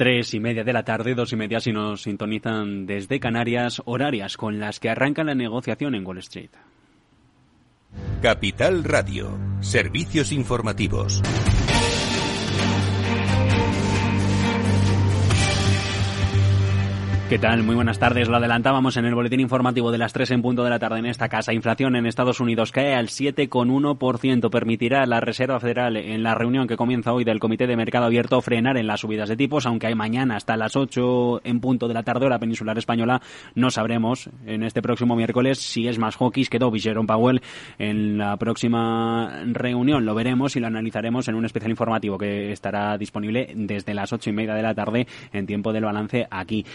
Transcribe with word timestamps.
Tres 0.00 0.32
y 0.32 0.40
media 0.40 0.64
de 0.64 0.72
la 0.72 0.82
tarde, 0.82 1.14
dos 1.14 1.30
y 1.34 1.36
media 1.36 1.60
si 1.60 1.72
nos 1.72 2.04
sintonizan 2.04 2.86
desde 2.86 3.20
Canarias, 3.20 3.82
horarias 3.84 4.38
con 4.38 4.58
las 4.58 4.80
que 4.80 4.88
arranca 4.88 5.24
la 5.24 5.34
negociación 5.34 5.94
en 5.94 6.06
Wall 6.06 6.16
Street. 6.20 6.48
Capital 8.22 8.82
Radio, 8.82 9.38
servicios 9.60 10.32
informativos. 10.32 11.20
¿Qué 17.30 17.38
tal? 17.38 17.62
Muy 17.62 17.76
buenas 17.76 18.00
tardes. 18.00 18.28
Lo 18.28 18.38
adelantábamos 18.38 18.96
en 18.96 19.04
el 19.04 19.14
boletín 19.14 19.38
informativo 19.38 19.92
de 19.92 19.98
las 19.98 20.12
3 20.12 20.32
en 20.32 20.42
punto 20.42 20.64
de 20.64 20.70
la 20.70 20.80
tarde 20.80 20.98
en 20.98 21.06
esta 21.06 21.28
casa. 21.28 21.52
Inflación 21.52 21.94
en 21.94 22.04
Estados 22.04 22.40
Unidos 22.40 22.72
cae 22.72 22.92
al 22.92 23.06
7,1%. 23.06 24.50
Permitirá 24.50 25.06
la 25.06 25.20
Reserva 25.20 25.60
Federal 25.60 25.96
en 25.96 26.24
la 26.24 26.34
reunión 26.34 26.66
que 26.66 26.76
comienza 26.76 27.12
hoy 27.12 27.22
del 27.22 27.38
Comité 27.38 27.68
de 27.68 27.76
Mercado 27.76 28.06
Abierto 28.06 28.40
frenar 28.40 28.76
en 28.78 28.88
las 28.88 29.02
subidas 29.02 29.28
de 29.28 29.36
tipos, 29.36 29.64
aunque 29.64 29.86
hay 29.86 29.94
mañana 29.94 30.34
hasta 30.34 30.56
las 30.56 30.74
8 30.74 31.42
en 31.44 31.60
punto 31.60 31.86
de 31.86 31.94
la 31.94 32.02
tarde 32.02 32.26
hora 32.26 32.40
peninsular 32.40 32.76
española. 32.76 33.22
No 33.54 33.70
sabremos 33.70 34.28
en 34.44 34.64
este 34.64 34.82
próximo 34.82 35.14
miércoles 35.14 35.60
si 35.60 35.86
es 35.86 36.00
más 36.00 36.16
hawkish 36.16 36.48
que 36.48 36.58
Dovish 36.58 36.82
Jerome 36.82 37.06
Powell 37.06 37.42
en 37.78 38.18
la 38.18 38.36
próxima 38.38 39.44
reunión. 39.52 40.04
Lo 40.04 40.16
veremos 40.16 40.56
y 40.56 40.60
lo 40.60 40.66
analizaremos 40.66 41.28
en 41.28 41.36
un 41.36 41.44
especial 41.44 41.70
informativo 41.70 42.18
que 42.18 42.50
estará 42.50 42.98
disponible 42.98 43.52
desde 43.54 43.94
las 43.94 44.12
8 44.12 44.30
y 44.30 44.32
media 44.32 44.54
de 44.54 44.62
la 44.62 44.74
tarde 44.74 45.06
en 45.32 45.46
tiempo 45.46 45.72
del 45.72 45.84
balance 45.84 46.26
aquí 46.28 46.66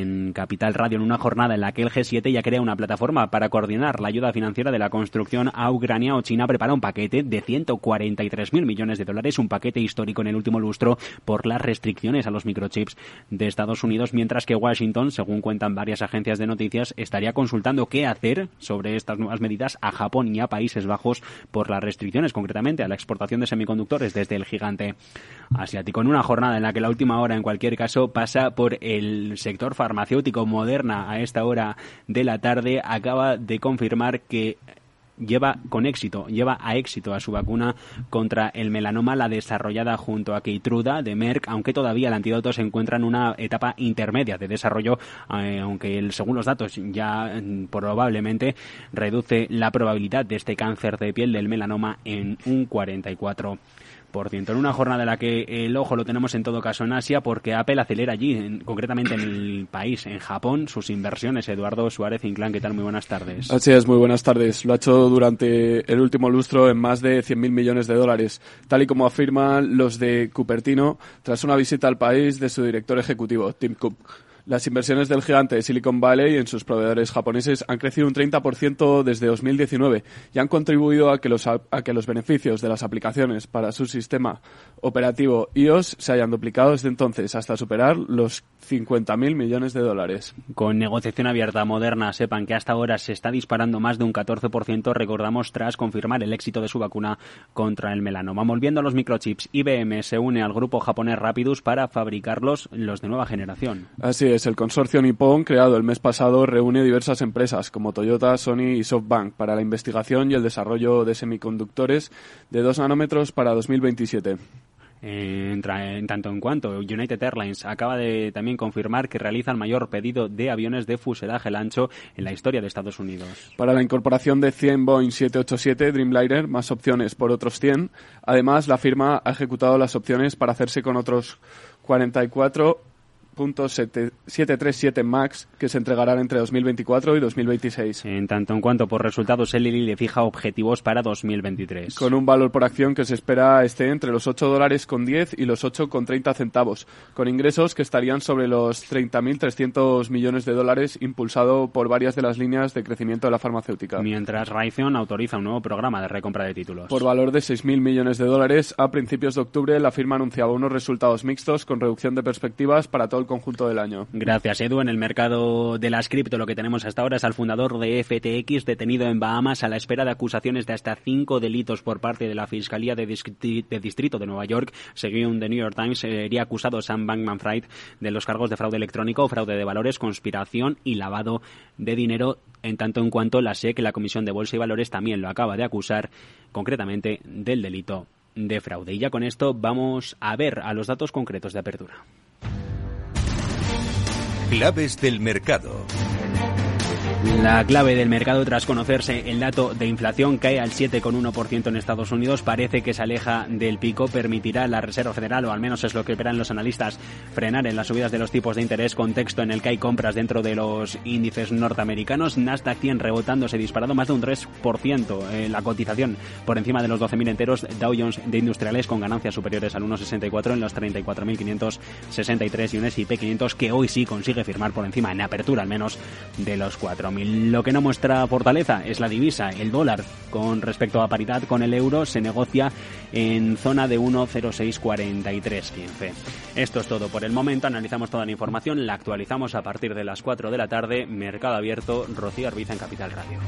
en 0.00 0.32
Capital 0.32 0.74
Radio 0.74 0.96
en 0.96 1.02
una 1.02 1.18
jornada 1.18 1.54
en 1.54 1.60
la 1.60 1.72
que 1.72 1.82
el 1.82 1.90
G7 1.90 2.30
ya 2.30 2.42
crea 2.42 2.60
una 2.60 2.76
plataforma 2.76 3.30
para 3.30 3.48
coordinar 3.48 4.00
la 4.00 4.08
ayuda 4.08 4.32
financiera 4.32 4.70
de 4.70 4.78
la 4.78 4.90
construcción 4.90 5.50
a 5.54 5.70
Ucrania 5.70 6.14
o 6.16 6.22
China 6.22 6.46
prepara 6.46 6.74
un 6.74 6.80
paquete 6.80 7.22
de 7.22 7.42
143.000 7.42 8.64
millones 8.64 8.98
de 8.98 9.04
dólares, 9.04 9.38
un 9.38 9.48
paquete 9.48 9.80
histórico 9.80 10.22
en 10.22 10.28
el 10.28 10.36
último 10.36 10.60
lustro 10.60 10.98
por 11.24 11.46
las 11.46 11.60
restricciones 11.60 12.26
a 12.26 12.30
los 12.30 12.44
microchips 12.44 12.96
de 13.30 13.46
Estados 13.46 13.84
Unidos, 13.84 14.14
mientras 14.14 14.46
que 14.46 14.56
Washington, 14.56 15.10
según 15.10 15.40
cuentan 15.40 15.74
varias 15.74 16.02
agencias 16.02 16.38
de 16.38 16.46
noticias, 16.46 16.94
estaría 16.96 17.32
consultando 17.32 17.86
qué 17.86 18.06
hacer 18.06 18.48
sobre 18.58 18.96
estas 18.96 19.18
nuevas 19.18 19.40
medidas 19.40 19.78
a 19.80 19.92
Japón 19.92 20.34
y 20.34 20.40
a 20.40 20.48
Países 20.48 20.86
Bajos 20.86 21.22
por 21.50 21.70
las 21.70 21.82
restricciones, 21.82 22.32
concretamente 22.32 22.82
a 22.82 22.88
la 22.88 22.94
exportación 22.94 23.40
de 23.40 23.46
semiconductores 23.46 24.14
desde 24.14 24.36
el 24.36 24.44
gigante 24.44 24.94
asiático. 25.56 26.00
En 26.00 26.08
una 26.08 26.22
jornada 26.22 26.56
en 26.56 26.62
la 26.62 26.72
que 26.72 26.80
la 26.80 26.88
última 26.88 27.20
hora, 27.20 27.36
en 27.36 27.42
cualquier 27.42 27.76
caso, 27.76 28.08
pasa 28.08 28.50
por 28.50 28.78
el 28.80 29.36
sector 29.38 29.74
farmacéutico 29.74 29.83
Moderna 30.46 31.10
a 31.10 31.20
esta 31.20 31.44
hora 31.44 31.76
de 32.06 32.24
la 32.24 32.38
tarde 32.38 32.80
acaba 32.84 33.36
de 33.36 33.58
confirmar 33.58 34.20
que 34.20 34.56
lleva 35.18 35.58
con 35.68 35.86
éxito, 35.86 36.26
lleva 36.26 36.58
a 36.60 36.76
éxito 36.76 37.14
a 37.14 37.20
su 37.20 37.32
vacuna 37.32 37.74
contra 38.10 38.48
el 38.48 38.70
melanoma, 38.70 39.16
la 39.16 39.28
desarrollada 39.28 39.96
junto 39.96 40.34
a 40.34 40.42
Keytruda 40.42 41.02
de 41.02 41.14
Merck, 41.14 41.48
aunque 41.48 41.72
todavía 41.72 42.08
el 42.08 42.14
antídoto 42.14 42.52
se 42.52 42.62
encuentra 42.62 42.96
en 42.96 43.04
una 43.04 43.34
etapa 43.38 43.74
intermedia 43.76 44.38
de 44.38 44.48
desarrollo, 44.48 44.98
eh, 45.32 45.60
aunque 45.62 45.98
el, 45.98 46.12
según 46.12 46.36
los 46.36 46.46
datos 46.46 46.74
ya 46.76 47.40
mm, 47.40 47.66
probablemente 47.66 48.54
reduce 48.92 49.46
la 49.50 49.70
probabilidad 49.70 50.26
de 50.26 50.36
este 50.36 50.56
cáncer 50.56 50.98
de 50.98 51.12
piel 51.12 51.32
del 51.32 51.48
melanoma 51.48 51.98
en 52.04 52.38
un 52.46 52.66
44 52.66 53.58
en 54.22 54.56
una 54.56 54.72
jornada 54.72 55.02
en 55.02 55.06
la 55.06 55.16
que 55.16 55.42
el 55.42 55.76
ojo 55.76 55.96
lo 55.96 56.04
tenemos 56.04 56.34
en 56.34 56.44
todo 56.44 56.60
caso 56.60 56.84
en 56.84 56.92
Asia 56.92 57.20
porque 57.20 57.52
Apple 57.52 57.80
acelera 57.80 58.12
allí, 58.12 58.60
concretamente 58.64 59.14
en 59.14 59.20
el 59.20 59.66
país, 59.68 60.06
en 60.06 60.20
Japón, 60.20 60.68
sus 60.68 60.88
inversiones. 60.90 61.48
Eduardo 61.48 61.90
Suárez 61.90 62.24
Inclán, 62.24 62.52
¿qué 62.52 62.60
tal? 62.60 62.74
Muy 62.74 62.84
buenas 62.84 63.08
tardes. 63.08 63.50
Así 63.50 63.72
es, 63.72 63.86
muy 63.88 63.96
buenas 63.96 64.22
tardes. 64.22 64.64
Lo 64.64 64.72
ha 64.72 64.76
hecho 64.76 65.08
durante 65.08 65.90
el 65.92 66.00
último 66.00 66.30
lustro 66.30 66.70
en 66.70 66.78
más 66.78 67.00
de 67.00 67.20
100.000 67.20 67.50
millones 67.50 67.86
de 67.88 67.94
dólares, 67.94 68.40
tal 68.68 68.82
y 68.82 68.86
como 68.86 69.04
afirman 69.04 69.76
los 69.76 69.98
de 69.98 70.30
Cupertino 70.32 70.98
tras 71.22 71.42
una 71.42 71.56
visita 71.56 71.88
al 71.88 71.98
país 71.98 72.38
de 72.38 72.48
su 72.48 72.62
director 72.62 72.98
ejecutivo, 72.98 73.52
Tim 73.52 73.74
Cook. 73.74 73.96
Las 74.46 74.66
inversiones 74.66 75.08
del 75.08 75.22
gigante 75.22 75.54
de 75.54 75.62
Silicon 75.62 76.02
Valley 76.02 76.36
en 76.36 76.46
sus 76.46 76.64
proveedores 76.64 77.10
japoneses 77.10 77.64
han 77.66 77.78
crecido 77.78 78.06
un 78.06 78.12
30% 78.12 79.02
desde 79.02 79.26
2019 79.26 80.04
y 80.34 80.38
han 80.38 80.48
contribuido 80.48 81.10
a 81.10 81.18
que, 81.18 81.30
los, 81.30 81.46
a 81.46 81.60
que 81.82 81.94
los 81.94 82.06
beneficios 82.06 82.60
de 82.60 82.68
las 82.68 82.82
aplicaciones 82.82 83.46
para 83.46 83.72
su 83.72 83.86
sistema 83.86 84.42
operativo 84.82 85.48
iOS 85.54 85.96
se 85.98 86.12
hayan 86.12 86.30
duplicado 86.30 86.72
desde 86.72 86.88
entonces 86.88 87.34
hasta 87.34 87.56
superar 87.56 87.96
los 87.96 88.44
50.000 88.68 89.34
millones 89.34 89.72
de 89.72 89.80
dólares. 89.80 90.34
Con 90.54 90.78
negociación 90.78 91.26
abierta 91.26 91.64
moderna, 91.64 92.12
sepan 92.12 92.44
que 92.44 92.54
hasta 92.54 92.72
ahora 92.72 92.98
se 92.98 93.12
está 93.12 93.30
disparando 93.30 93.80
más 93.80 93.98
de 93.98 94.04
un 94.04 94.12
14%, 94.12 94.92
recordamos, 94.92 95.52
tras 95.52 95.78
confirmar 95.78 96.22
el 96.22 96.34
éxito 96.34 96.60
de 96.60 96.68
su 96.68 96.78
vacuna 96.78 97.18
contra 97.54 97.94
el 97.94 98.02
melanoma. 98.02 98.44
Volviendo 98.44 98.80
a 98.80 98.82
los 98.82 98.94
microchips, 98.94 99.48
IBM 99.52 100.02
se 100.02 100.18
une 100.18 100.42
al 100.42 100.52
grupo 100.52 100.80
japonés 100.80 101.18
Rapidus 101.18 101.62
para 101.62 101.88
fabricarlos 101.88 102.68
los 102.72 103.00
de 103.00 103.08
nueva 103.08 103.24
generación. 103.24 103.88
Así 104.00 104.33
el 104.34 104.56
consorcio 104.56 105.00
Nippon, 105.00 105.44
creado 105.44 105.76
el 105.76 105.84
mes 105.84 106.00
pasado, 106.00 106.44
reúne 106.44 106.82
diversas 106.82 107.22
empresas 107.22 107.70
como 107.70 107.92
Toyota, 107.92 108.36
Sony 108.36 108.74
y 108.76 108.82
SoftBank 108.82 109.34
para 109.34 109.54
la 109.54 109.62
investigación 109.62 110.30
y 110.30 110.34
el 110.34 110.42
desarrollo 110.42 111.04
de 111.04 111.14
semiconductores 111.14 112.10
de 112.50 112.60
2 112.60 112.80
nanómetros 112.80 113.30
para 113.30 113.54
2027. 113.54 114.36
En, 115.02 115.62
en, 115.62 116.06
tanto 116.06 116.30
en 116.30 116.40
cuanto 116.40 116.70
United 116.78 117.22
Airlines 117.22 117.64
acaba 117.64 117.96
de 117.96 118.32
también 118.32 118.56
confirmar 118.56 119.08
que 119.08 119.18
realiza 119.18 119.52
el 119.52 119.56
mayor 119.56 119.88
pedido 119.88 120.28
de 120.28 120.50
aviones 120.50 120.86
de 120.86 120.98
fuselaje 120.98 121.54
ancho 121.54 121.90
en 122.16 122.24
la 122.24 122.32
historia 122.32 122.60
de 122.60 122.66
Estados 122.66 122.98
Unidos. 122.98 123.52
Para 123.56 123.72
la 123.72 123.82
incorporación 123.82 124.40
de 124.40 124.50
100 124.50 124.84
Boeing 124.84 125.10
787 125.10 125.92
Dreamliner, 125.92 126.48
más 126.48 126.72
opciones 126.72 127.14
por 127.14 127.30
otros 127.30 127.60
100. 127.60 127.90
Además, 128.22 128.66
la 128.66 128.78
firma 128.78 129.22
ha 129.24 129.30
ejecutado 129.30 129.78
las 129.78 129.94
opciones 129.94 130.34
para 130.34 130.52
hacerse 130.52 130.82
con 130.82 130.96
otros 130.96 131.38
44 131.82 132.93
737 133.34 135.02
MAX 135.02 135.48
que 135.58 135.68
se 135.68 135.78
entregarán 135.78 136.18
entre 136.18 136.38
2024 136.38 137.16
y 137.16 137.20
2026. 137.20 138.04
En 138.04 138.26
tanto 138.26 138.54
en 138.54 138.60
cuanto 138.60 138.86
por 138.86 139.02
resultados, 139.02 139.54
el 139.54 139.64
le 139.64 139.96
fija 139.96 140.22
objetivos 140.22 140.82
para 140.82 141.02
2023. 141.02 141.94
Con 141.94 142.14
un 142.14 142.24
valor 142.24 142.50
por 142.50 142.64
acción 142.64 142.94
que 142.94 143.04
se 143.04 143.14
espera 143.14 143.64
esté 143.64 143.88
entre 143.90 144.12
los 144.12 144.26
8 144.26 144.46
dólares 144.46 144.86
con 144.86 145.04
10 145.04 145.34
y 145.38 145.46
los 145.46 145.64
8 145.64 145.88
con 145.88 146.04
30 146.04 146.34
centavos, 146.34 146.86
con 147.14 147.28
ingresos 147.28 147.74
que 147.74 147.82
estarían 147.82 148.20
sobre 148.20 148.46
los 148.46 148.90
30.300 148.90 150.10
millones 150.10 150.44
de 150.44 150.52
dólares 150.52 150.98
impulsado 151.00 151.68
por 151.68 151.88
varias 151.88 152.14
de 152.14 152.22
las 152.22 152.38
líneas 152.38 152.74
de 152.74 152.84
crecimiento 152.84 153.26
de 153.26 153.32
la 153.32 153.38
farmacéutica. 153.38 154.00
Mientras 154.00 154.48
Raytheon 154.48 154.96
autoriza 154.96 155.38
un 155.38 155.44
nuevo 155.44 155.60
programa 155.60 156.00
de 156.00 156.08
recompra 156.08 156.44
de 156.44 156.54
títulos. 156.54 156.88
Por 156.88 157.02
valor 157.02 157.32
de 157.32 157.40
6.000 157.40 157.80
millones 157.80 158.18
de 158.18 158.26
dólares, 158.26 158.74
a 158.78 158.90
principios 158.90 159.34
de 159.34 159.40
octubre 159.40 159.80
la 159.80 159.90
firma 159.90 160.16
anunciaba 160.16 160.52
unos 160.52 160.72
resultados 160.72 161.24
mixtos 161.24 161.64
con 161.64 161.80
reducción 161.80 162.14
de 162.14 162.22
perspectivas 162.22 162.88
para 162.88 163.08
todo 163.08 163.23
conjunto 163.26 163.68
del 163.68 163.78
año. 163.78 164.06
Gracias, 164.12 164.60
Edu. 164.60 164.80
En 164.80 164.88
el 164.88 164.98
mercado 164.98 165.78
de 165.78 165.90
las 165.90 166.08
cripto 166.08 166.38
lo 166.38 166.46
que 166.46 166.54
tenemos 166.54 166.84
hasta 166.84 167.02
ahora 167.02 167.16
es 167.16 167.24
al 167.24 167.34
fundador 167.34 167.78
de 167.78 168.02
FTX 168.02 168.64
detenido 168.64 169.06
en 169.06 169.20
Bahamas 169.20 169.64
a 169.64 169.68
la 169.68 169.76
espera 169.76 170.04
de 170.04 170.10
acusaciones 170.10 170.66
de 170.66 170.72
hasta 170.72 170.96
cinco 170.96 171.40
delitos 171.40 171.82
por 171.82 172.00
parte 172.00 172.28
de 172.28 172.34
la 172.34 172.46
Fiscalía 172.46 172.94
de, 172.94 173.06
Distrito 173.06 174.18
de 174.18 174.26
Nueva 174.26 174.44
York. 174.44 174.72
Según 174.94 175.40
The 175.40 175.48
New 175.48 175.58
York 175.58 175.76
Times, 175.76 175.98
sería 175.98 176.42
acusado 176.42 176.82
Sam 176.82 177.06
Bankman-Fried 177.06 177.64
de 178.00 178.10
los 178.10 178.26
cargos 178.26 178.50
de 178.50 178.56
fraude 178.56 178.76
electrónico, 178.76 179.28
fraude 179.28 179.56
de 179.56 179.64
valores, 179.64 179.98
conspiración 179.98 180.78
y 180.84 180.96
lavado 180.96 181.42
de 181.78 181.96
dinero, 181.96 182.38
en 182.62 182.76
tanto 182.76 183.00
en 183.00 183.10
cuanto 183.10 183.40
la 183.40 183.54
SEC, 183.54 183.78
la 183.80 183.92
Comisión 183.92 184.24
de 184.24 184.32
Bolsa 184.32 184.56
y 184.56 184.58
Valores, 184.58 184.90
también 184.90 185.20
lo 185.20 185.28
acaba 185.28 185.56
de 185.56 185.64
acusar 185.64 186.10
concretamente 186.52 187.20
del 187.24 187.62
delito 187.62 188.06
de 188.34 188.60
fraude. 188.60 188.94
Y 188.94 188.98
ya 188.98 189.10
con 189.10 189.22
esto 189.22 189.54
vamos 189.54 190.16
a 190.20 190.36
ver 190.36 190.60
a 190.60 190.74
los 190.74 190.86
datos 190.86 191.12
concretos 191.12 191.52
de 191.52 191.60
apertura. 191.60 192.04
Claves 194.50 195.00
del 195.00 195.20
mercado. 195.20 195.84
La 197.44 197.64
clave 197.66 197.94
del 197.94 198.08
mercado 198.08 198.44
tras 198.44 198.66
conocerse 198.66 199.30
el 199.30 199.40
dato 199.40 199.74
de 199.74 199.86
inflación 199.86 200.38
cae 200.38 200.60
al 200.60 200.70
7,1% 200.70 201.68
en 201.68 201.76
Estados 201.76 202.10
Unidos. 202.10 202.42
Parece 202.42 202.82
que 202.82 202.92
se 202.92 203.02
aleja 203.02 203.46
del 203.48 203.78
pico. 203.78 204.08
Permitirá 204.08 204.66
la 204.66 204.80
Reserva 204.80 205.12
Federal, 205.12 205.44
o 205.44 205.52
al 205.52 205.60
menos 205.60 205.84
es 205.84 205.94
lo 205.94 206.04
que 206.04 206.12
esperan 206.12 206.36
los 206.36 206.50
analistas, 206.50 206.98
frenar 207.34 207.66
en 207.66 207.76
las 207.76 207.86
subidas 207.86 208.12
de 208.12 208.18
los 208.18 208.30
tipos 208.30 208.56
de 208.56 208.62
interés. 208.62 208.94
Contexto 208.94 209.42
en 209.42 209.52
el 209.52 209.62
que 209.62 209.70
hay 209.70 209.78
compras 209.78 210.14
dentro 210.14 210.42
de 210.42 210.54
los 210.54 210.98
índices 211.04 211.50
norteamericanos. 211.50 212.36
Nasdaq 212.36 212.78
100 212.78 212.98
rebotando, 212.98 213.48
se 213.48 213.56
disparado 213.56 213.94
más 213.94 214.08
de 214.08 214.14
un 214.14 214.22
3%. 214.22 215.30
Eh, 215.32 215.48
la 215.48 215.62
cotización 215.62 216.16
por 216.44 216.58
encima 216.58 216.82
de 216.82 216.88
los 216.88 217.00
12.000 217.00 217.28
enteros. 217.28 217.66
Dow 217.78 217.94
Jones 217.96 218.20
de 218.26 218.38
industriales 218.38 218.86
con 218.86 219.00
ganancias 219.00 219.34
superiores 219.34 219.74
al 219.74 219.84
1,64 219.84 220.52
en 220.52 220.60
los 220.60 220.74
34.563 220.74 222.74
y 222.74 222.78
un 222.78 222.84
S&P 222.84 223.16
500 223.16 223.54
que 223.54 223.72
hoy 223.72 223.88
sí 223.88 224.04
consigue 224.04 224.44
firmar 224.44 224.72
por 224.72 224.84
encima, 224.84 225.12
en 225.12 225.20
apertura 225.20 225.62
al 225.62 225.68
menos, 225.68 225.98
de 226.38 226.56
los 226.56 226.80
4.000. 226.80 227.13
Lo 227.16 227.62
que 227.62 227.72
no 227.72 227.80
muestra 227.80 228.26
fortaleza 228.26 228.82
es 228.84 229.00
la 229.00 229.08
divisa. 229.08 229.48
El 229.50 229.70
dólar 229.70 230.02
con 230.30 230.60
respecto 230.62 231.02
a 231.02 231.08
paridad 231.08 231.42
con 231.44 231.62
el 231.62 231.74
euro 231.74 232.06
se 232.06 232.20
negocia 232.20 232.72
en 233.12 233.56
zona 233.56 233.86
de 233.86 233.98
1,064315. 233.98 236.12
Esto 236.56 236.80
es 236.80 236.86
todo 236.86 237.08
por 237.08 237.24
el 237.24 237.32
momento. 237.32 237.66
Analizamos 237.66 238.10
toda 238.10 238.26
la 238.26 238.32
información, 238.32 238.86
la 238.86 238.94
actualizamos 238.94 239.54
a 239.54 239.62
partir 239.62 239.94
de 239.94 240.04
las 240.04 240.22
4 240.22 240.50
de 240.50 240.58
la 240.58 240.68
tarde. 240.68 241.06
Mercado 241.06 241.56
abierto, 241.56 242.06
Rocío 242.14 242.48
Arbiza 242.48 242.72
en 242.72 242.78
Capital 242.78 243.12
Radio. 243.12 243.38